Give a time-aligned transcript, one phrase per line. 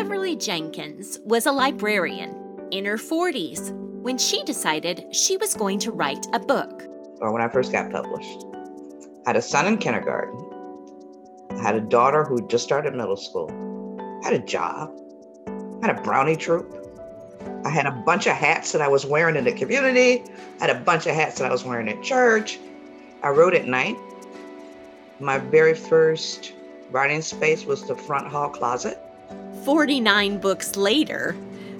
[0.00, 2.34] Beverly Jenkins was a librarian
[2.70, 6.84] in her 40s when she decided she was going to write a book.
[7.20, 8.46] Or when I first got published,
[9.26, 10.40] I had a son in kindergarten.
[11.50, 13.50] I had a daughter who just started middle school.
[14.24, 14.90] I had a job.
[15.82, 16.74] I had a brownie troop.
[17.66, 20.24] I had a bunch of hats that I was wearing in the community.
[20.62, 22.58] I had a bunch of hats that I was wearing at church.
[23.22, 23.98] I wrote at night.
[25.20, 26.54] My very first
[26.90, 28.98] writing space was the front hall closet.
[29.64, 31.36] 49 books later,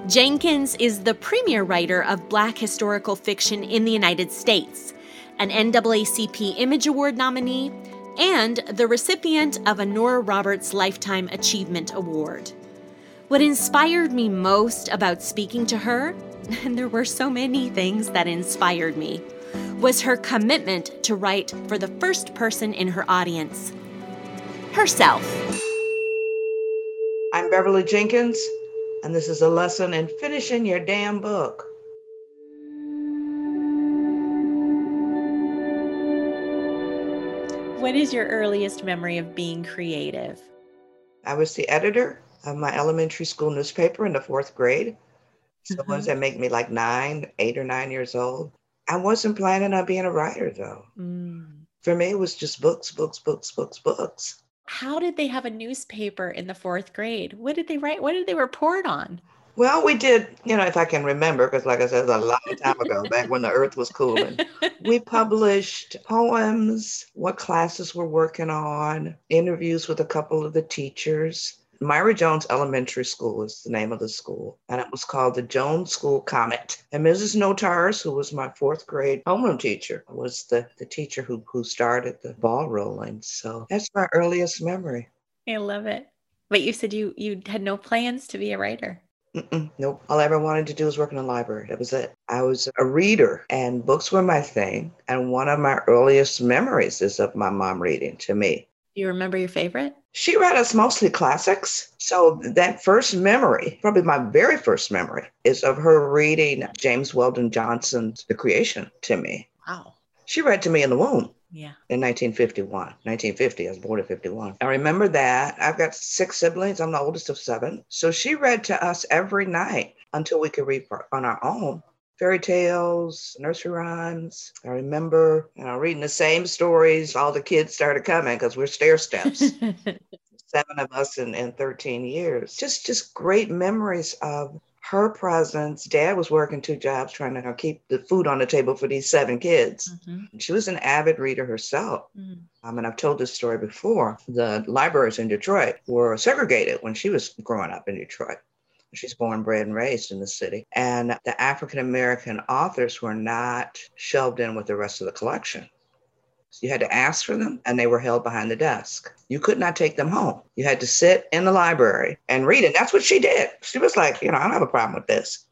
[0.06, 4.92] Jenkins is the premier writer of Black historical fiction in the United States,
[5.38, 7.70] an NAACP Image Award nominee,
[8.18, 12.52] and the recipient of a Nora Roberts Lifetime Achievement Award.
[13.28, 16.14] What inspired me most about speaking to her,
[16.64, 19.22] and there were so many things that inspired me,
[19.78, 23.72] was her commitment to write for the first person in her audience
[24.72, 25.69] herself.
[27.32, 28.44] I'm Beverly Jenkins,
[29.04, 31.64] and this is a lesson in finishing your damn book.
[37.80, 40.42] What is your earliest memory of being creative?
[41.24, 44.96] I was the editor of my elementary school newspaper in the fourth grade.
[45.62, 45.88] So mm-hmm.
[45.88, 48.50] ones that make me like nine, eight or nine years old.
[48.88, 50.82] I wasn't planning on being a writer though.
[50.98, 51.60] Mm.
[51.82, 54.42] For me, it was just books, books, books, books, books.
[54.72, 57.32] How did they have a newspaper in the fourth grade?
[57.32, 58.00] What did they write?
[58.00, 59.20] What did they report on?
[59.56, 62.38] Well, we did, you know, if I can remember, because like I said, a long
[62.62, 64.38] time ago, back when the earth was cooling.
[64.84, 71.58] we published poems, what classes we're working on, interviews with a couple of the teachers.
[71.82, 75.42] Myra Jones Elementary School is the name of the school, and it was called the
[75.42, 76.82] Jones School Comet.
[76.92, 77.34] And Mrs.
[77.34, 82.18] Notars, who was my fourth grade homeroom teacher, was the, the teacher who, who started
[82.22, 83.22] the ball rolling.
[83.22, 85.08] So that's my earliest memory.
[85.48, 86.06] I love it.
[86.50, 89.00] But you said you you had no plans to be a writer.
[89.34, 90.02] Mm-mm, nope.
[90.08, 91.68] All I ever wanted to do was work in a library.
[91.68, 92.12] That was it.
[92.28, 94.92] I was a reader, and books were my thing.
[95.06, 98.66] And one of my earliest memories is of my mom reading to me.
[98.94, 99.94] Do you remember your favorite?
[100.12, 101.92] She read us mostly classics.
[101.98, 107.50] So that first memory, probably my very first memory, is of her reading James Weldon
[107.50, 109.48] Johnson's The Creation to me.
[109.68, 109.94] Wow.
[110.26, 111.30] She read to me in the womb.
[111.52, 111.72] Yeah.
[111.88, 114.56] In 1951, 1950, I was born in 51.
[114.60, 115.56] I remember that.
[115.60, 116.80] I've got six siblings.
[116.80, 117.84] I'm the oldest of seven.
[117.88, 121.82] So she read to us every night until we could read on our own
[122.20, 124.52] fairy tales, nursery rhymes.
[124.62, 127.16] I remember you know, reading the same stories.
[127.16, 129.38] All the kids started coming because we're stair steps.
[130.46, 132.56] Seven of us in, in 13 years.
[132.56, 135.84] Just just great memories of her presence.
[135.84, 139.08] Dad was working two jobs trying to keep the food on the table for these
[139.08, 139.88] seven kids.
[140.06, 140.38] Mm-hmm.
[140.38, 142.06] She was an avid reader herself.
[142.18, 142.68] Mm-hmm.
[142.68, 144.18] Um, and I've told this story before.
[144.28, 148.38] The libraries in Detroit were segregated when she was growing up in Detroit.
[148.92, 150.66] She's born, bred, and raised in the city.
[150.72, 155.68] And the African American authors were not shelved in with the rest of the collection.
[156.50, 159.12] So you had to ask for them, and they were held behind the desk.
[159.28, 160.42] You could not take them home.
[160.56, 162.74] You had to sit in the library and read it.
[162.74, 163.50] That's what she did.
[163.62, 165.46] She was like, you know, I don't have a problem with this.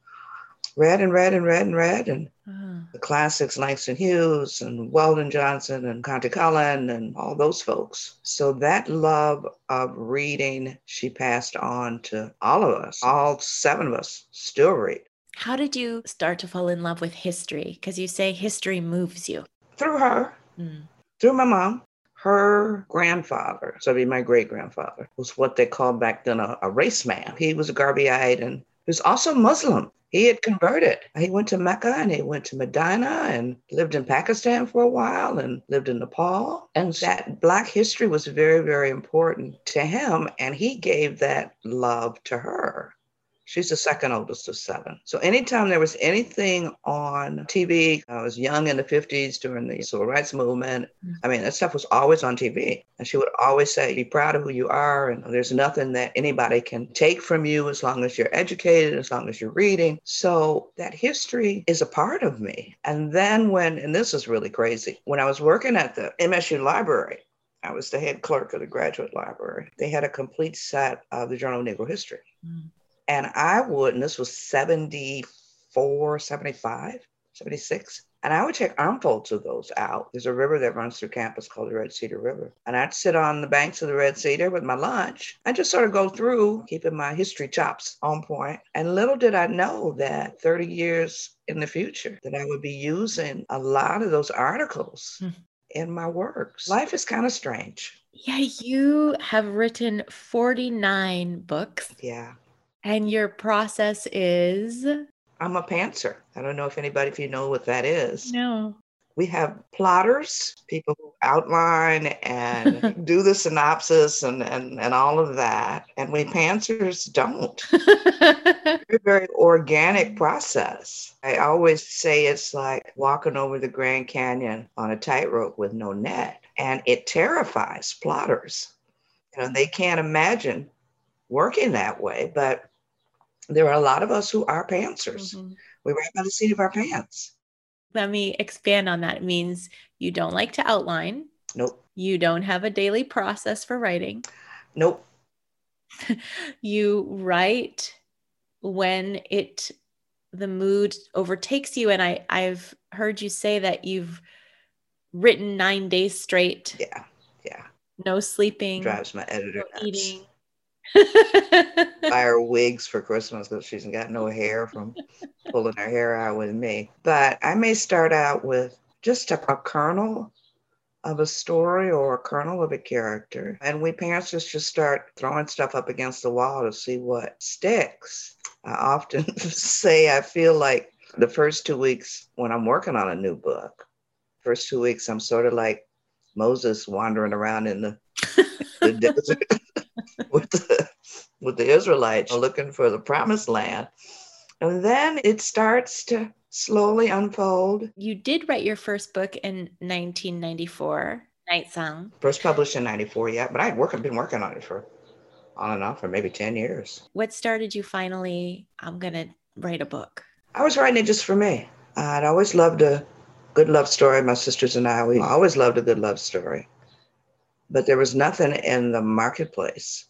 [0.78, 2.82] Read and read and read and read, and uh-huh.
[2.92, 8.20] the classics, Langston Hughes and Weldon Johnson and Countee Cullen and all those folks.
[8.22, 13.02] So that love of reading, she passed on to all of us.
[13.02, 15.00] All seven of us still read.
[15.34, 17.78] How did you start to fall in love with history?
[17.80, 19.46] Because you say history moves you.
[19.76, 20.32] Through her.
[20.60, 20.82] Mm.
[21.18, 21.82] Through my mom.
[22.14, 26.70] Her grandfather, so be my great grandfather, was what they called back then a, a
[26.70, 27.34] race man.
[27.38, 29.92] He was a Garveyite and he was also Muslim.
[30.08, 31.00] He had converted.
[31.14, 34.88] He went to Mecca and he went to Medina and lived in Pakistan for a
[34.88, 36.70] while and lived in Nepal.
[36.74, 40.30] And that Black history was very, very important to him.
[40.38, 42.94] And he gave that love to her.
[43.48, 45.00] She's the second oldest of seven.
[45.04, 49.80] So anytime there was anything on TV, I was young in the 50s during the
[49.80, 50.90] civil rights movement.
[51.02, 51.14] Mm-hmm.
[51.24, 52.84] I mean, that stuff was always on TV.
[52.98, 55.08] And she would always say, be proud of who you are.
[55.08, 59.10] And there's nothing that anybody can take from you as long as you're educated, as
[59.10, 59.98] long as you're reading.
[60.04, 62.76] So that history is a part of me.
[62.84, 66.62] And then when, and this is really crazy, when I was working at the MSU
[66.62, 67.20] library,
[67.62, 69.70] I was the head clerk of the graduate library.
[69.78, 72.20] They had a complete set of the Journal of Negro History.
[72.46, 72.68] Mm.
[73.08, 77.00] And I would, and this was 74, 75,
[77.32, 78.02] 76.
[78.22, 80.08] And I would take armfuls of those out.
[80.12, 82.52] There's a river that runs through campus called the Red Cedar River.
[82.66, 85.70] And I'd sit on the banks of the Red Cedar with my lunch and just
[85.70, 88.58] sort of go through, keeping my history chops on point.
[88.74, 92.72] And little did I know that 30 years in the future, that I would be
[92.72, 95.28] using a lot of those articles hmm.
[95.70, 96.68] in my works.
[96.68, 98.02] Life is kind of strange.
[98.12, 101.94] Yeah, you have written 49 books.
[102.02, 102.32] Yeah.
[102.88, 104.86] And your process is?
[105.40, 106.16] I'm a pantser.
[106.34, 108.32] I don't know if anybody, if you know what that is.
[108.32, 108.76] No.
[109.14, 115.36] We have plotters, people who outline and do the synopsis and, and, and all of
[115.36, 115.84] that.
[115.98, 117.62] And we pantsers don't.
[117.72, 121.14] it's a very organic process.
[121.22, 125.92] I always say it's like walking over the Grand Canyon on a tightrope with no
[125.92, 126.40] net.
[126.56, 128.72] And it terrifies plotters.
[129.36, 130.70] You know, they can't imagine
[131.28, 132.67] working that way, but
[133.48, 135.34] there are a lot of us who are pantsers.
[135.34, 135.52] Mm-hmm.
[135.84, 137.32] We write by the seat of our pants.
[137.94, 139.16] Let me expand on that.
[139.18, 141.26] It means you don't like to outline.
[141.54, 141.82] Nope.
[141.94, 144.24] You don't have a daily process for writing.
[144.74, 145.04] Nope.
[146.60, 147.94] you write
[148.60, 149.70] when it
[150.34, 154.20] the mood overtakes you and I I've heard you say that you've
[155.14, 156.76] written 9 days straight.
[156.78, 157.04] Yeah.
[157.44, 157.62] Yeah.
[158.04, 158.82] No sleeping.
[158.82, 159.86] Drives my editor no nuts.
[159.86, 160.26] eating.
[162.02, 164.94] buy her wigs for Christmas because she's got no hair from
[165.50, 166.90] pulling her hair out with me.
[167.02, 170.32] But I may start out with just a, a kernel
[171.04, 173.58] of a story or a kernel of a character.
[173.60, 177.42] And we pantsers just, just start throwing stuff up against the wall to see what
[177.42, 178.36] sticks.
[178.64, 183.14] I often say I feel like the first two weeks when I'm working on a
[183.14, 183.86] new book,
[184.40, 185.86] first two weeks, I'm sort of like
[186.36, 187.98] Moses wandering around in the,
[188.80, 189.42] the desert
[190.30, 190.88] with the
[191.40, 193.88] with the Israelites looking for the promised land.
[194.60, 197.90] And then it starts to slowly unfold.
[197.96, 202.12] You did write your first book in 1994, Night Song.
[202.20, 204.86] First published in 94, yeah, but I'd work, been working on it for
[205.56, 207.08] on and off for maybe 10 years.
[207.12, 210.24] What started you finally, I'm going to write a book?
[210.54, 211.68] I was writing it just for me.
[211.96, 213.04] I'd always loved a
[213.54, 214.22] good love story.
[214.22, 216.68] My sisters and I, we always loved a good love story.
[217.70, 220.06] But there was nothing in the marketplace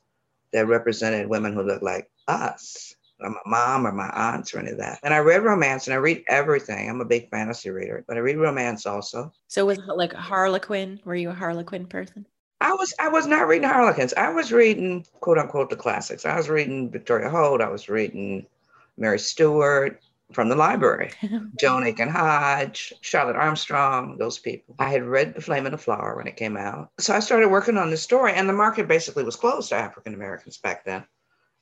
[0.52, 4.70] that represented women who looked like us, or my mom or my aunts or any
[4.70, 5.00] of that.
[5.02, 6.88] And I read romance and I read everything.
[6.88, 9.32] I'm a big fantasy reader, but I read romance also.
[9.48, 11.00] So was it like Harlequin?
[11.04, 12.26] Were you a Harlequin person?
[12.60, 14.14] I was I was not reading Harlequins.
[14.14, 16.26] I was reading quote unquote the classics.
[16.26, 17.60] I was reading Victoria Holt.
[17.60, 18.46] I was reading
[18.96, 20.00] Mary Stewart,
[20.32, 21.12] from the library.
[21.58, 24.74] Joan Aiken Hodge, Charlotte Armstrong, those people.
[24.78, 26.90] I had read The Flame and the Flower when it came out.
[26.98, 30.14] So I started working on this story, and the market basically was closed to African
[30.14, 31.06] Americans back then, at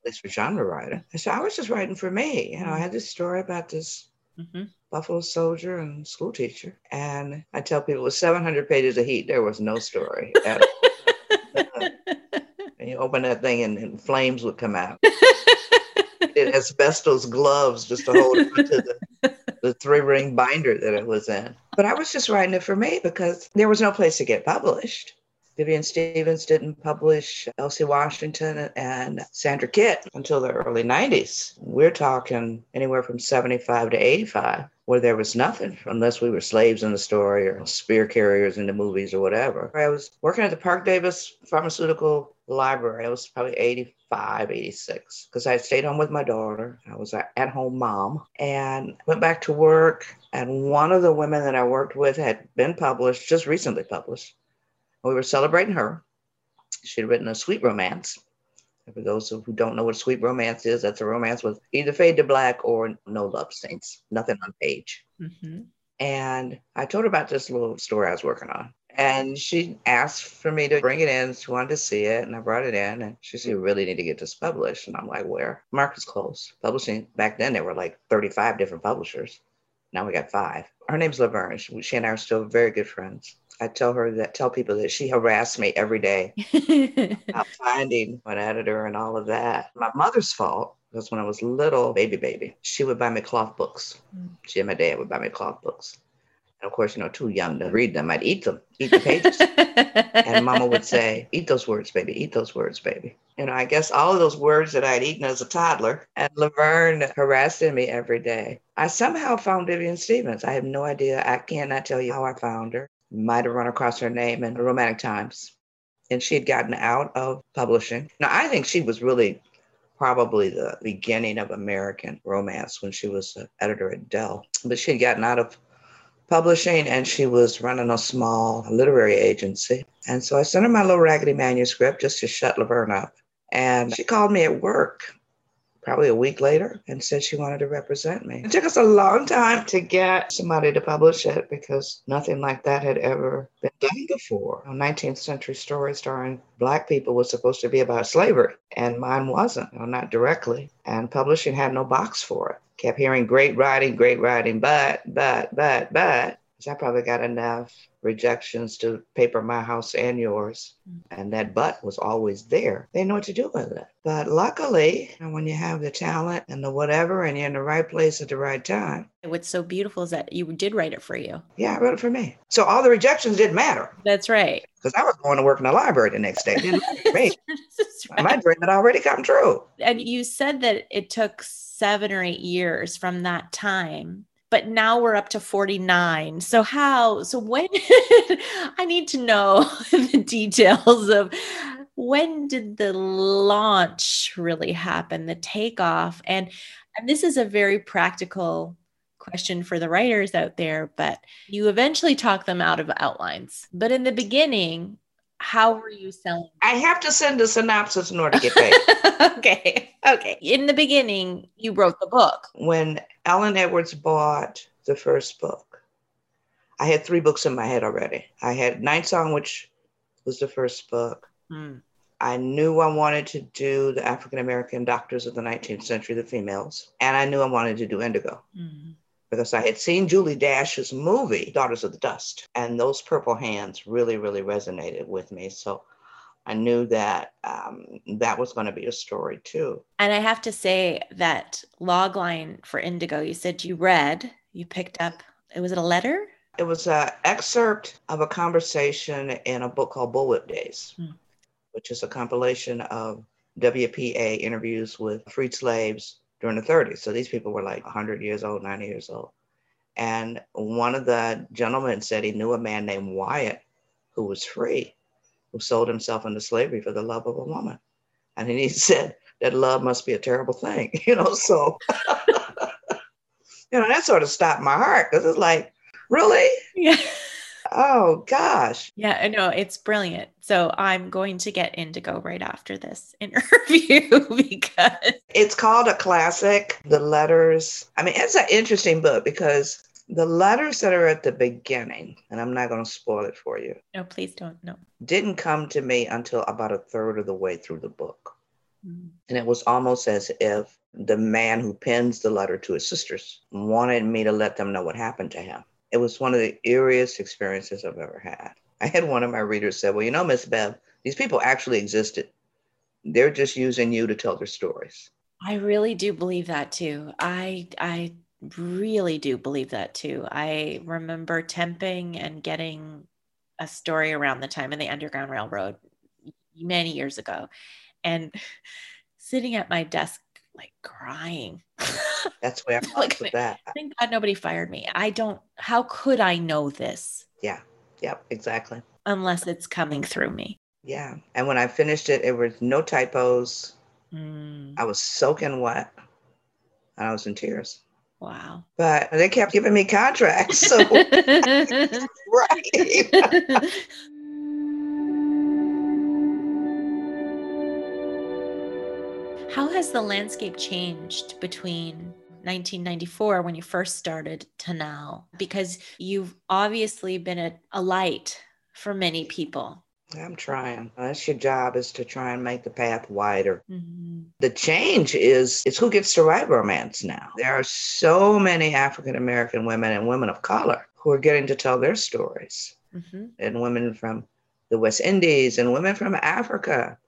[0.04, 1.04] least for genre writing.
[1.12, 2.52] And so I was just writing for me.
[2.52, 4.08] You know, I had this story about this
[4.38, 4.64] mm-hmm.
[4.90, 6.78] Buffalo soldier and school teacher.
[6.90, 10.68] And I tell people with 700 pages of heat, there was no story at all.
[12.78, 14.98] and you open that thing and, and flames would come out
[16.36, 18.62] needed asbestos gloves just to hold it to
[19.22, 21.54] the, the three ring binder that it was in.
[21.76, 24.44] But I was just writing it for me because there was no place to get
[24.44, 25.14] published.
[25.56, 31.54] Vivian Stephens didn't publish Elsie Washington and Sandra Kitt until the early 90s.
[31.56, 36.82] We're talking anywhere from 75 to 85, where there was nothing unless we were slaves
[36.82, 39.70] in the story or spear carriers in the movies or whatever.
[39.74, 43.06] I was working at the Parke-Davis Pharmaceutical Library.
[43.06, 46.78] I was probably 85, 86, because I stayed home with my daughter.
[46.90, 50.06] I was an at home mom and went back to work.
[50.32, 54.36] And one of the women that I worked with had been published, just recently published
[55.06, 56.02] we were celebrating her.
[56.82, 58.18] She had written a sweet romance.
[58.92, 61.92] For those who don't know what a sweet romance is, that's a romance with either
[61.92, 65.04] fade to black or no love scenes, nothing on page.
[65.20, 65.62] Mm-hmm.
[65.98, 68.72] And I told her about this little story I was working on.
[68.90, 71.34] And she asked for me to bring it in.
[71.34, 73.02] She wanted to see it, and I brought it in.
[73.02, 76.06] And she said, "You really need to get this published." And I'm like, "Where?" Market's
[76.06, 76.52] closed.
[76.62, 79.40] Publishing back then there were like 35 different publishers.
[79.92, 80.64] Now we got five.
[80.88, 81.58] Her name's Laverne.
[81.58, 83.36] She, she and I are still very good friends.
[83.60, 86.34] I tell her that, tell people that she harassed me every day
[87.28, 89.70] about finding an editor and all of that.
[89.74, 93.54] My mother's fault because when I was little, baby, baby, she would buy me cloth
[93.58, 94.00] books.
[94.16, 94.30] Mm.
[94.46, 95.98] She and my dad would buy me cloth books.
[96.62, 98.10] And of course, you know, too young to read them.
[98.10, 99.38] I'd eat them, eat the pages.
[100.14, 103.14] and mama would say, Eat those words, baby, eat those words, baby.
[103.36, 106.08] You know, I guess all of those words that I'd eaten as a toddler.
[106.16, 108.60] And Laverne harassing me every day.
[108.78, 110.44] I somehow found Vivian Stephens.
[110.44, 111.22] I have no idea.
[111.26, 114.54] I cannot tell you how I found her might have run across her name in
[114.54, 115.52] Romantic Times.
[116.10, 118.10] And she had gotten out of publishing.
[118.18, 119.42] Now, I think she was really
[119.96, 124.44] probably the beginning of American romance when she was an editor at Dell.
[124.64, 125.58] But she had gotten out of
[126.28, 129.84] publishing and she was running a small literary agency.
[130.08, 133.14] And so I sent her my little raggedy manuscript just to shut Laverne up.
[133.52, 135.15] And she called me at work
[135.86, 138.42] probably a week later and said she wanted to represent me.
[138.44, 142.64] It took us a long time to get somebody to publish it because nothing like
[142.64, 144.64] that had ever been done before.
[144.66, 149.28] A 19th century story starring Black people was supposed to be about slavery, and mine
[149.28, 150.70] wasn't, well, not directly.
[150.84, 152.58] And publishing had no box for it.
[152.78, 156.40] Kept hearing great writing, great writing, but, but, but, but.
[156.68, 157.72] I probably got enough
[158.06, 160.76] rejections to paper my house and yours.
[160.88, 161.00] Mm.
[161.10, 162.88] And that but was always there.
[162.94, 163.84] They know what to do with it.
[164.04, 167.88] But luckily, when you have the talent and the whatever, and you're in the right
[167.88, 169.10] place at the right time.
[169.24, 171.42] What's so beautiful is that you did write it for you.
[171.56, 172.36] Yeah, I wrote it for me.
[172.48, 173.92] So all the rejections didn't matter.
[174.04, 174.64] That's right.
[174.76, 176.54] Because I was going to work in the library the next day.
[176.54, 177.32] It didn't matter me.
[178.10, 178.22] right.
[178.22, 179.64] My dream had already come true.
[179.80, 185.00] And you said that it took seven or eight years from that time but now
[185.00, 187.66] we're up to 49 so how so when
[188.78, 191.32] i need to know the details of
[191.96, 196.22] when did the launch really happen the takeoff?
[196.24, 196.50] And
[196.96, 198.76] and this is a very practical
[199.18, 203.66] question for the writers out there but you eventually talk them out of outlines.
[203.72, 204.98] But in the beginning
[205.38, 206.48] how were you selling?
[206.62, 208.74] I have to send a synopsis in order to get paid.
[209.38, 209.94] okay.
[210.06, 210.38] Okay.
[210.40, 212.48] In the beginning, you wrote the book.
[212.54, 215.82] When Ellen Edwards bought the first book,
[216.78, 218.24] I had three books in my head already.
[218.42, 219.70] I had Night Song, which
[220.24, 221.28] was the first book.
[221.50, 221.82] Mm.
[222.20, 226.24] I knew I wanted to do the African American doctors of the 19th century, the
[226.24, 228.42] females, and I knew I wanted to do Indigo.
[228.58, 228.94] Mm
[229.30, 233.86] because I had seen Julie Dash's movie, Daughters of the Dust, and those purple hands
[233.86, 235.48] really, really resonated with me.
[235.48, 235.82] So
[236.46, 239.82] I knew that um, that was going to be a story too.
[239.98, 245.00] And I have to say that logline for Indigo, you said you read, you picked
[245.00, 245.22] up,
[245.54, 246.28] it was it a letter?
[246.58, 251.10] It was an excerpt of a conversation in a book called Bullwhip Days, hmm.
[251.72, 253.24] which is a compilation of
[253.58, 256.98] WPA interviews with freed slaves during the 30s.
[256.98, 259.30] So these people were like 100 years old, 90 years old.
[259.96, 263.60] And one of the gentlemen said he knew a man named Wyatt
[264.12, 264.94] who was free,
[265.52, 267.78] who sold himself into slavery for the love of a woman.
[268.36, 271.34] And he said that love must be a terrible thing, you know.
[271.34, 271.78] So,
[273.72, 275.72] you know, that sort of stopped my heart because it's like,
[276.10, 276.48] really?
[276.74, 276.96] Yeah.
[277.72, 278.92] Oh gosh.
[278.96, 280.30] Yeah, I know it's brilliant.
[280.40, 284.10] So I'm going to get Indigo right after this interview
[284.48, 286.80] because it's called a classic.
[286.84, 287.86] The letters.
[287.96, 292.40] I mean, it's an interesting book because the letters that are at the beginning, and
[292.40, 293.76] I'm not going to spoil it for you.
[293.94, 294.62] No, please don't.
[294.62, 294.76] No.
[295.04, 298.36] Didn't come to me until about a third of the way through the book.
[298.86, 299.08] Mm.
[299.28, 303.42] And it was almost as if the man who pens the letter to his sisters
[303.50, 305.62] wanted me to let them know what happened to him
[305.92, 308.52] it was one of the eeriest experiences I've ever had.
[308.80, 311.78] I had one of my readers say, Well, you know, Miss Bev, these people actually
[311.78, 312.28] existed.
[313.04, 315.10] They're just using you to tell their stories.
[315.44, 317.12] I really do believe that too.
[317.18, 318.14] I I
[318.58, 320.26] really do believe that too.
[320.30, 323.06] I remember temping and getting
[323.58, 325.76] a story around the time in the Underground Railroad
[326.58, 327.48] many years ago.
[328.04, 328.34] And
[329.18, 330.20] sitting at my desk
[330.56, 331.62] like crying.
[332.42, 333.60] That's where I'm like, with that.
[333.74, 334.88] Thank God nobody fired me.
[334.94, 335.40] I don't.
[335.56, 337.26] How could I know this?
[337.42, 337.60] Yeah.
[338.00, 338.24] Yep.
[338.30, 338.82] Exactly.
[339.04, 340.58] Unless it's coming through me.
[340.84, 341.16] Yeah.
[341.34, 343.74] And when I finished it, it was no typos.
[344.12, 344.74] Mm.
[344.76, 345.92] I was soaking wet,
[346.96, 347.80] and I was in tears.
[348.20, 348.64] Wow.
[348.76, 350.58] But they kept giving me contracts.
[350.58, 351.10] So, right.
[359.56, 365.28] How has the landscape changed between 1994 when you first started to now?
[365.38, 368.38] Because you've obviously been a, a light
[368.74, 369.82] for many people.
[370.14, 370.90] I'm trying.
[370.98, 373.62] That's your job is to try and make the path wider.
[373.70, 374.24] Mm-hmm.
[374.40, 377.30] The change is it's who gets to write romance now.
[377.38, 381.54] There are so many African American women and women of color who are getting to
[381.54, 382.76] tell their stories.
[382.94, 383.24] Mm-hmm.
[383.38, 384.26] And women from
[384.68, 386.98] the West Indies and women from Africa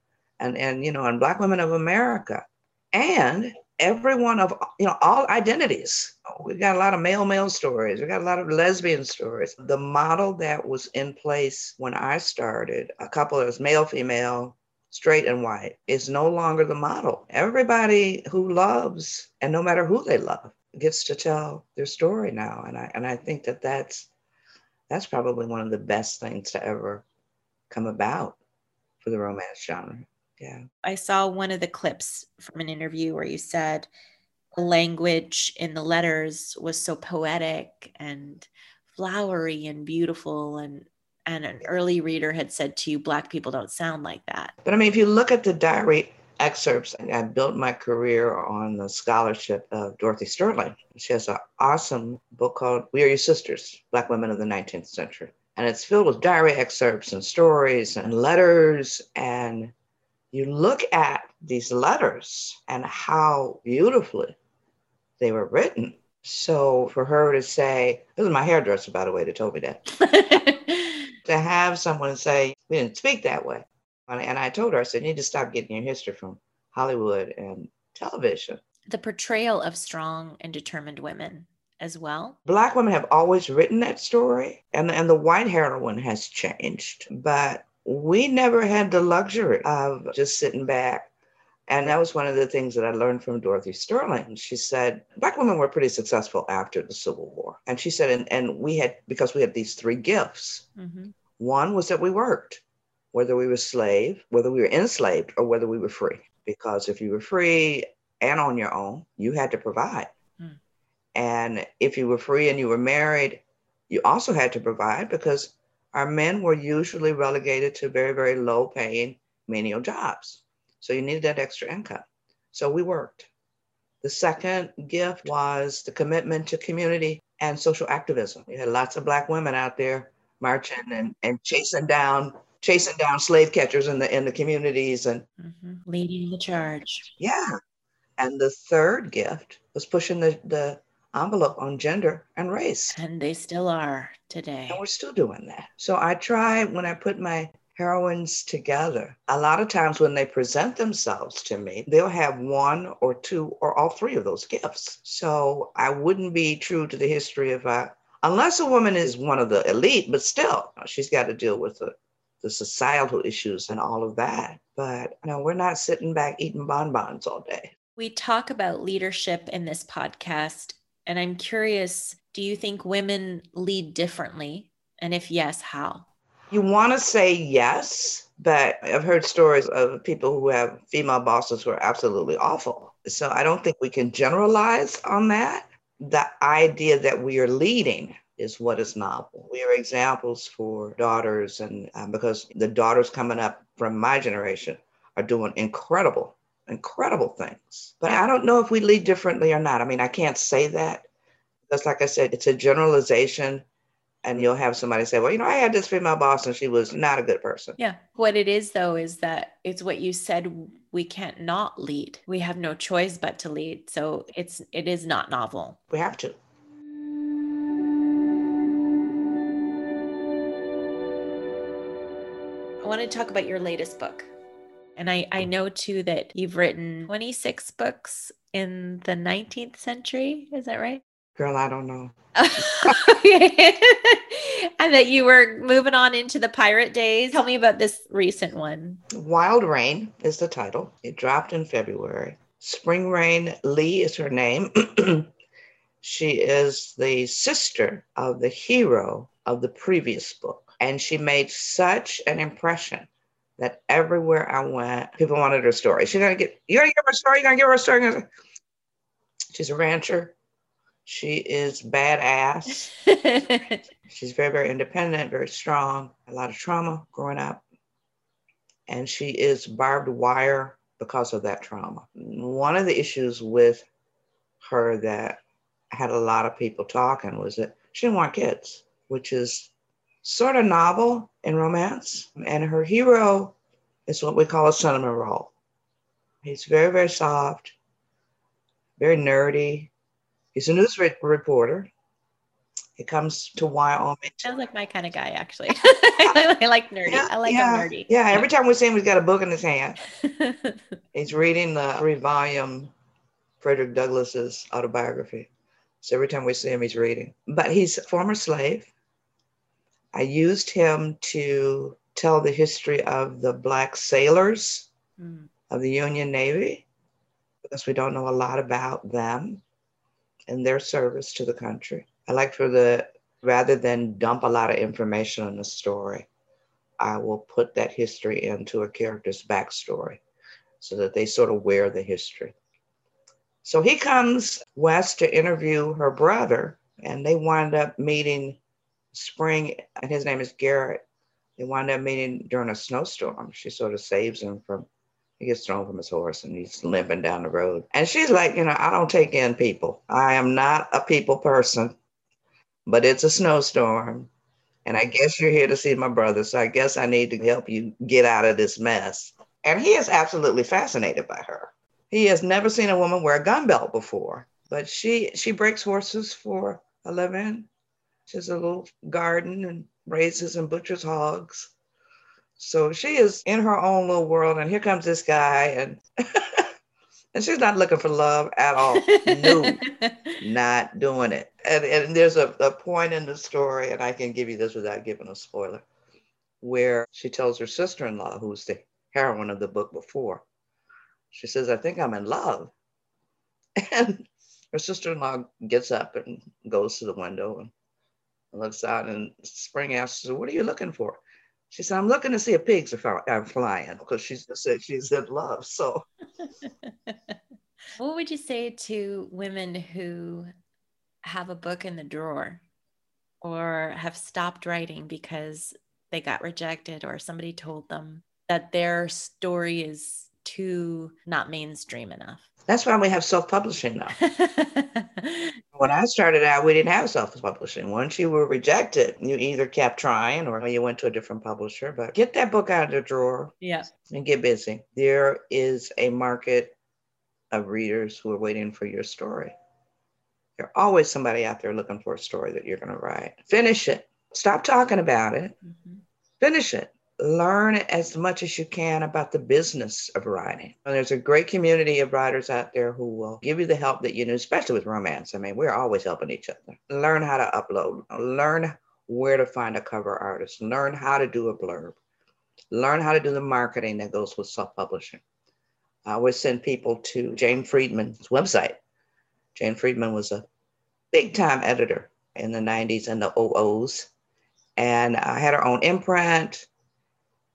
[0.40, 2.44] and, and you know, and Black women of America,
[2.92, 6.14] and everyone of you know all identities.
[6.44, 8.00] We've got a lot of male male stories.
[8.00, 9.54] We've got a lot of lesbian stories.
[9.58, 14.56] The model that was in place when I started, a couple of male female,
[14.90, 17.26] straight and white, is no longer the model.
[17.30, 22.64] Everybody who loves, and no matter who they love, gets to tell their story now,
[22.66, 24.08] and I and I think that that's
[24.88, 27.04] that's probably one of the best things to ever
[27.70, 28.36] come about
[29.00, 30.06] for the romance genre.
[30.40, 30.62] Yeah.
[30.84, 33.88] I saw one of the clips from an interview where you said
[34.56, 38.46] the language in the letters was so poetic and
[38.96, 40.84] flowery and beautiful and
[41.26, 44.74] and an early reader had said to you black people don't sound like that but
[44.74, 46.94] i mean if you look at the diary excerpts.
[47.12, 50.76] I built my career on the scholarship of Dorothy Sterling.
[50.96, 54.86] She has an awesome book called We Are Your Sisters Black Women of the 19th
[54.86, 55.30] Century.
[55.56, 59.02] And it's filled with diary excerpts and stories and letters.
[59.16, 59.72] And
[60.30, 64.36] you look at these letters and how beautifully
[65.20, 65.94] they were written.
[66.22, 69.60] So for her to say, this is my hairdresser, by the way, that told me
[69.60, 69.84] that.
[71.24, 73.64] to have someone say, we didn't speak that way.
[74.08, 76.38] And I told her, I said, you need to stop getting your history from
[76.70, 78.58] Hollywood and television.
[78.88, 81.46] The portrayal of strong and determined women
[81.80, 82.38] as well.
[82.46, 87.06] Black women have always written that story, and, and the white heroine has changed.
[87.10, 91.10] But we never had the luxury of just sitting back.
[91.68, 94.36] And that was one of the things that I learned from Dorothy Sterling.
[94.36, 97.58] She said, Black women were pretty successful after the Civil War.
[97.66, 100.68] And she said, and, and we had, because we had these three gifts.
[100.78, 101.08] Mm-hmm.
[101.38, 102.60] One was that we worked
[103.12, 106.20] whether we were slave, whether we were enslaved, or whether we were free.
[106.44, 107.84] Because if you were free
[108.20, 110.08] and on your own, you had to provide.
[110.40, 110.58] Mm.
[111.14, 113.40] And if you were free and you were married,
[113.88, 115.54] you also had to provide because
[115.98, 119.16] our men were usually relegated to very, very low paying
[119.48, 120.44] menial jobs.
[120.78, 122.04] So you needed that extra income.
[122.52, 123.26] So we worked.
[124.04, 128.44] The second gift was the commitment to community and social activism.
[128.46, 133.18] We had lots of Black women out there marching and, and chasing down chasing down
[133.18, 135.74] slave catchers in the in the communities and mm-hmm.
[135.84, 137.14] leading the charge.
[137.18, 137.58] Yeah.
[138.18, 140.80] And the third gift was pushing the, the
[141.14, 142.94] envelope on gender and race.
[142.98, 144.68] And they still are today.
[144.70, 145.68] And we're still doing that.
[145.76, 150.26] So I try when I put my heroines together, a lot of times when they
[150.26, 154.98] present themselves to me, they'll have one or two or all three of those gifts.
[155.04, 157.88] So I wouldn't be true to the history if I, uh,
[158.24, 161.78] unless a woman is one of the elite, but still, she's got to deal with
[161.78, 161.94] the
[162.42, 164.60] the societal issues and all of that.
[164.76, 167.72] But you know, we're not sitting back eating bonbons all day.
[167.96, 170.74] We talk about leadership in this podcast,
[171.08, 174.70] and I'm curious do you think women lead differently?
[175.00, 176.06] And if yes, how?
[176.52, 181.62] You want to say yes, but I've heard stories of people who have female bosses
[181.62, 182.94] who are absolutely awful.
[183.08, 185.68] So I don't think we can generalize on that.
[185.98, 189.48] The idea that we are leading is what is novel.
[189.50, 194.78] We are examples for daughters, and um, because the daughters coming up from my generation
[195.16, 196.36] are doing incredible,
[196.68, 197.94] incredible things.
[198.00, 199.80] But I don't know if we lead differently or not.
[199.80, 201.02] I mean, I can't say that.
[201.62, 203.62] Because, like I said, it's a generalization.
[204.24, 206.66] And you'll have somebody say, well, you know, I had this female boss and she
[206.66, 207.74] was not a good person.
[207.78, 207.94] Yeah.
[208.14, 212.18] What it is, though, is that it's what you said we can't not lead.
[212.26, 213.88] We have no choice but to lead.
[213.88, 215.78] So it's, it is not novel.
[215.90, 216.34] We have to.
[222.82, 224.24] I want to talk about your latest book.
[224.98, 230.48] And I, I know too that you've written 26 books in the 19th century.
[230.52, 231.02] Is that right?
[231.36, 232.10] Girl, I don't know.
[232.34, 232.50] and
[234.92, 237.30] that you were moving on into the pirate days.
[237.30, 238.98] Tell me about this recent one.
[239.14, 240.92] Wild Rain is the title.
[241.04, 242.36] It dropped in February.
[242.58, 244.72] Spring Rain Lee is her name.
[246.00, 250.72] she is the sister of the hero of the previous book.
[250.80, 253.06] And she made such an impression
[253.58, 256.06] that everywhere I went, people wanted her story.
[256.06, 258.22] She's gonna get, you're gonna give her a story, you're gonna give her a story.
[259.52, 260.36] She's a rancher.
[261.04, 262.90] She is badass.
[264.08, 267.64] She's very, very independent, very strong, a lot of trauma growing up.
[268.88, 272.06] And she is barbed wire because of that trauma.
[272.14, 273.82] One of the issues with
[274.70, 275.38] her that
[275.90, 279.70] had a lot of people talking was that she didn't want kids, which is
[280.22, 282.30] sort of novel in romance.
[282.46, 283.54] And her hero
[284.06, 285.52] is what we call a cinnamon roll.
[286.42, 287.72] He's very, very soft,
[288.98, 289.90] very nerdy.
[290.52, 291.90] He's a news re- reporter.
[292.94, 294.32] He comes to Wyoming.
[294.38, 295.70] Sounds like my kind of guy, actually.
[295.84, 297.12] I like nerdy.
[297.12, 298.06] Yeah, I like yeah, nerdy.
[298.08, 299.98] Yeah, every time we see him, he's got a book in his hand.
[301.14, 302.88] he's reading the three volume
[303.60, 305.48] Frederick Douglass's autobiography.
[306.00, 307.34] So every time we see him, he's reading.
[307.46, 308.84] But he's a former slave.
[310.14, 314.88] I used him to tell the history of the Black sailors
[315.20, 315.48] mm.
[315.70, 316.86] of the Union Navy
[317.62, 319.62] because we don't know a lot about them
[320.48, 322.06] and their service to the country.
[322.26, 323.06] I like for the,
[323.42, 326.26] rather than dump a lot of information on the story,
[326.98, 330.18] I will put that history into a character's backstory
[330.80, 332.54] so that they sort of wear the history.
[333.62, 338.58] So he comes west to interview her brother, and they wind up meeting
[339.18, 341.06] spring, and his name is Garrett.
[341.58, 343.50] They wind up meeting during a snowstorm.
[343.52, 344.86] She sort of saves him from
[345.38, 347.84] He gets thrown from his horse and he's limping down the road.
[347.92, 350.02] And she's like, you know, I don't take in people.
[350.08, 351.96] I am not a people person,
[352.86, 354.30] but it's a snowstorm.
[354.86, 356.44] And I guess you're here to see my brother.
[356.44, 359.32] So I guess I need to help you get out of this mess.
[359.64, 361.68] And he is absolutely fascinated by her.
[362.10, 365.82] He has never seen a woman wear a gun belt before, but she she breaks
[365.82, 367.68] horses for a living.
[368.28, 371.70] She has a little garden and raises and butchers hogs.
[372.56, 375.98] So she is in her own little world, and here comes this guy, and
[377.34, 379.02] and she's not looking for love at all.
[379.24, 379.78] no,
[380.42, 381.50] not doing it.
[381.64, 384.74] And, and there's a, a point in the story, and I can give you this
[384.74, 385.82] without giving a spoiler,
[386.60, 388.78] where she tells her sister-in-law, who's the
[389.14, 390.42] heroine of the book before,
[391.30, 392.70] she says, "I think I'm in love,"
[393.90, 394.28] and
[394.70, 397.70] her sister-in-law gets up and goes to the window and
[398.52, 401.18] looks out, and Spring asks her, "What are you looking for?"
[401.70, 405.12] She said, I'm looking to see if pigs are, are flying because she said she's
[405.12, 405.66] in love.
[405.66, 406.02] So,
[407.98, 410.46] what would you say to women who
[411.22, 412.60] have a book in the drawer
[413.42, 415.74] or have stopped writing because
[416.10, 422.40] they got rejected or somebody told them that their story is too not mainstream enough?
[422.66, 424.08] That's why we have self publishing now.
[425.78, 427.90] when I started out, we didn't have self publishing.
[427.90, 431.92] Once you were rejected, you either kept trying or you went to a different publisher.
[431.92, 433.84] But get that book out of the drawer yeah.
[434.12, 434.82] and get busy.
[434.96, 436.76] There is a market
[437.52, 439.52] of readers who are waiting for your story.
[440.58, 443.34] There's always somebody out there looking for a story that you're going to write.
[443.48, 444.06] Finish it.
[444.34, 445.56] Stop talking about it.
[445.64, 446.00] Mm-hmm.
[446.40, 450.74] Finish it learn as much as you can about the business of writing.
[450.84, 454.02] And there's a great community of writers out there who will give you the help
[454.02, 455.34] that you need, especially with romance.
[455.34, 456.78] I mean, we're always helping each other.
[456.90, 458.76] Learn how to upload, learn
[459.06, 461.94] where to find a cover artist, learn how to do a blurb,
[462.70, 465.20] learn how to do the marketing that goes with self publishing.
[466.06, 468.76] I always send people to Jane Friedman's website.
[469.54, 470.44] Jane Friedman was a
[471.10, 474.06] big time editor in the 90s and the 00s.
[474.76, 476.66] And I had her own imprint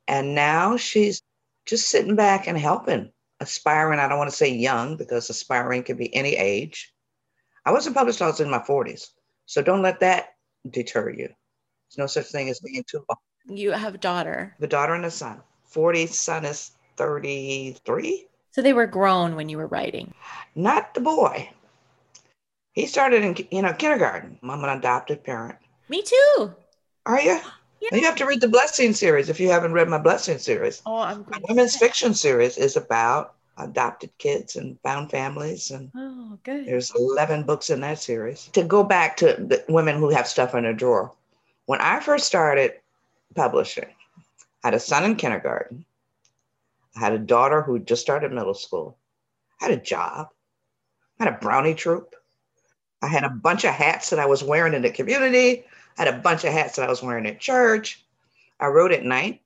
[0.07, 1.21] and now she's
[1.65, 3.99] just sitting back and helping, aspiring.
[3.99, 6.93] I don't want to say young because aspiring can be any age.
[7.65, 9.09] I wasn't published until I was in my 40s.
[9.45, 10.35] So don't let that
[10.69, 11.27] deter you.
[11.27, 13.17] There's no such thing as being too old.
[13.45, 14.55] You have a daughter.
[14.59, 15.41] The daughter and a son.
[15.65, 18.27] 40, son is 33.
[18.51, 20.13] So they were grown when you were writing.
[20.55, 21.49] Not the boy.
[22.73, 24.39] He started in you know kindergarten.
[24.43, 25.57] I'm an adopted parent.
[25.89, 26.53] Me too.
[27.05, 27.39] Are you?
[27.91, 27.97] Yeah.
[27.97, 30.81] You have to read the Blessing series if you haven't read my Blessing series.
[30.85, 36.39] Oh, I'm my women's fiction series is about adopted kids and found families and oh
[36.43, 36.65] good.
[36.65, 38.49] there's 11 books in that series.
[38.53, 41.11] To go back to the women who have stuff in their drawer.
[41.65, 42.73] When i first started
[43.35, 43.89] publishing
[44.63, 45.85] i had a son in kindergarten.
[46.95, 48.97] I had a daughter who just started middle school.
[49.61, 50.29] I had a job.
[51.19, 52.15] I had a brownie troop.
[53.01, 55.65] I had a bunch of hats that i was wearing in the community
[55.97, 58.03] I had a bunch of hats that I was wearing at church.
[58.60, 59.41] I wrote at night.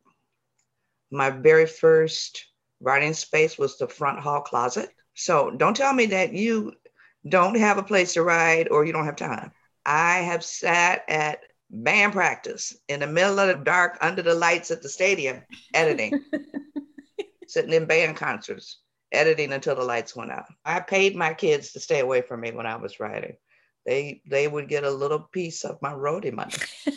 [1.12, 2.46] My very first
[2.82, 4.90] writing space was the front hall closet.
[5.14, 6.74] So don't tell me that you
[7.28, 9.52] don't have a place to write or you don't have time.
[9.86, 14.72] I have sat at band practice in the middle of the dark under the lights
[14.72, 15.42] at the stadium
[15.74, 16.24] editing,
[17.48, 18.80] sitting in band concerts,
[19.12, 20.46] editing until the lights went out.
[20.64, 23.36] I paid my kids to stay away from me when I was writing
[23.88, 26.54] they they would get a little piece of my roadie money.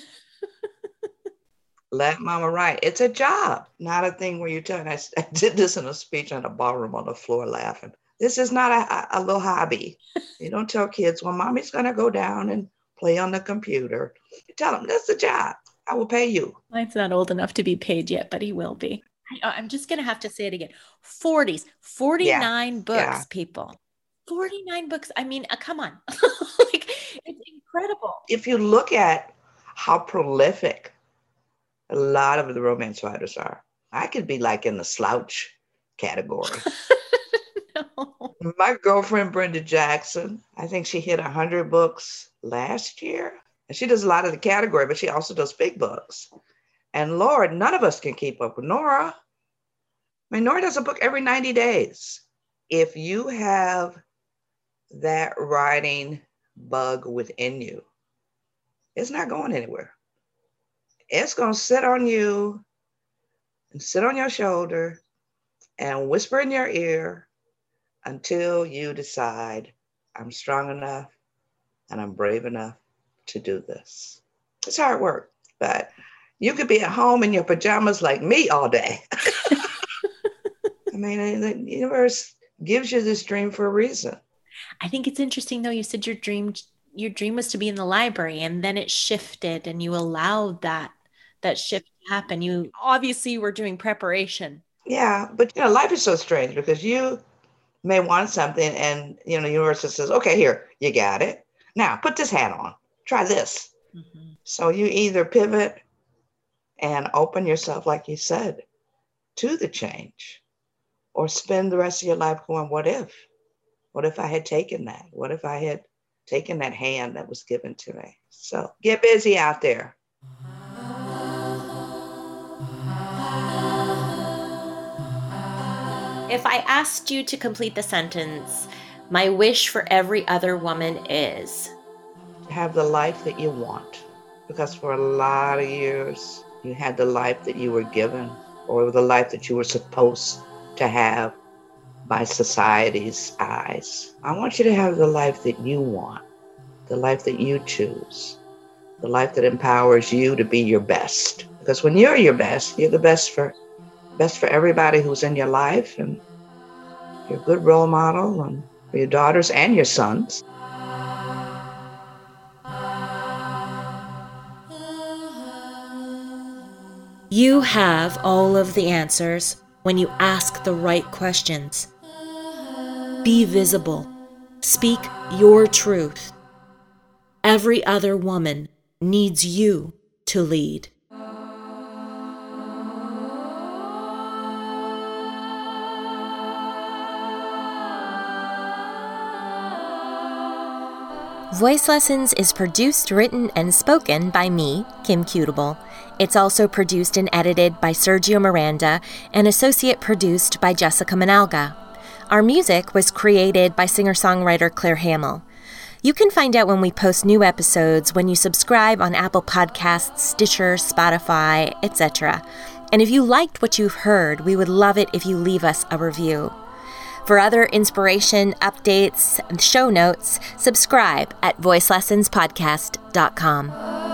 [1.93, 2.81] Let mama write.
[2.83, 4.87] It's a job, not a thing where you tell.
[4.87, 7.93] I, I did this in a speech in a ballroom on the floor laughing.
[8.19, 9.99] This is not a, a little hobby.
[10.39, 14.15] You don't tell kids, well, mommy's going to go down and play on the computer.
[14.47, 15.57] You tell them, that's a job.
[15.89, 16.55] I will pay you.
[16.71, 19.03] Mine's not old enough to be paid yet, but he will be.
[19.43, 20.71] I, am just going to have to say it again
[21.05, 22.27] 40s, 49
[22.75, 22.81] yeah.
[22.81, 23.23] books, yeah.
[23.31, 23.75] people.
[24.29, 25.11] 49 books.
[25.17, 25.99] I mean, uh, come on.
[27.31, 28.15] it's incredible.
[28.29, 29.35] If you look at
[29.75, 30.93] how prolific
[31.91, 33.63] a lot of the romance writers are,
[33.93, 35.51] I could be like in the slouch
[35.99, 36.59] category.
[37.77, 38.35] no.
[38.57, 43.35] My girlfriend, Brenda Jackson, I think she hit 100 books last year.
[43.69, 46.29] And she does a lot of the category, but she also does big books.
[46.93, 49.15] And Lord, none of us can keep up with Nora.
[50.31, 52.21] I mean, Nora does a book every 90 days.
[52.69, 53.97] If you have
[54.93, 56.21] that writing
[56.69, 57.85] bug within you,
[58.95, 59.93] it's not going anywhere.
[61.09, 62.65] It's going to sit on you
[63.73, 65.01] and sit on your shoulder
[65.79, 67.27] and whisper in your ear
[68.05, 69.73] until you decide
[70.15, 71.11] I'm strong enough
[71.91, 72.77] and I'm brave enough
[73.27, 74.21] to do this.
[74.67, 75.91] It's hard work, but
[76.39, 79.01] you could be at home in your pajamas like me all day.
[80.93, 84.17] I mean, the universe gives you this dream for a reason.
[84.81, 85.71] I think it's interesting though.
[85.71, 86.55] You said your dream
[86.95, 90.63] your dream was to be in the library and then it shifted and you allowed
[90.63, 90.91] that
[91.43, 92.43] that shift to happen.
[92.43, 94.63] You obviously were doing preparation.
[94.87, 97.21] Yeah, but you know, life is so strange because you
[97.83, 101.47] may want something and you know, the universe says, Okay, here, you got it.
[101.77, 102.75] Now put this hat on.
[103.07, 103.71] Try this.
[103.95, 104.33] Mm-hmm.
[104.45, 105.81] So you either pivot
[106.79, 108.63] and open yourself, like you said,
[109.37, 110.43] to the change,
[111.15, 113.15] or spend the rest of your life going, What if?
[113.93, 115.07] What if I had taken that?
[115.13, 115.83] What if I had
[116.27, 118.17] taken that hand that was given to me?
[118.31, 119.97] So get busy out there.
[126.31, 128.69] If I asked you to complete the sentence,
[129.11, 131.71] my wish for every other woman is
[132.47, 134.05] to have the life that you want.
[134.47, 138.31] Because for a lot of years, you had the life that you were given
[138.69, 140.39] or the life that you were supposed
[140.77, 141.35] to have
[142.11, 144.17] by society's eyes.
[144.25, 146.25] I want you to have the life that you want,
[146.89, 148.37] the life that you choose,
[149.01, 151.47] the life that empowers you to be your best.
[151.61, 153.55] Because when you're your best, you're the best for
[154.19, 156.21] best for everybody who's in your life and
[157.31, 160.43] you're a good role model and for your daughters and your sons.
[167.31, 171.87] You have all of the answers when you ask the right questions.
[173.23, 174.09] Be visible.
[174.61, 174.99] Speak
[175.33, 176.33] your truth.
[177.45, 178.69] Every other woman
[179.01, 179.93] needs you
[180.27, 180.89] to lead.
[191.55, 195.77] Voice Lessons is produced, written, and spoken by me, Kim Cutable.
[196.19, 199.01] It's also produced and edited by Sergio Miranda
[199.35, 201.80] and associate produced by Jessica Manalga.
[202.31, 205.43] Our music was created by singer songwriter Claire Hamill.
[206.01, 210.21] You can find out when we post new episodes when you subscribe on Apple Podcasts,
[210.21, 212.41] Stitcher, Spotify, etc.
[212.93, 215.85] And if you liked what you've heard, we would love it if you leave us
[215.91, 216.53] a review.
[217.27, 224.10] For other inspiration, updates, and show notes, subscribe at voicelessonspodcast.com.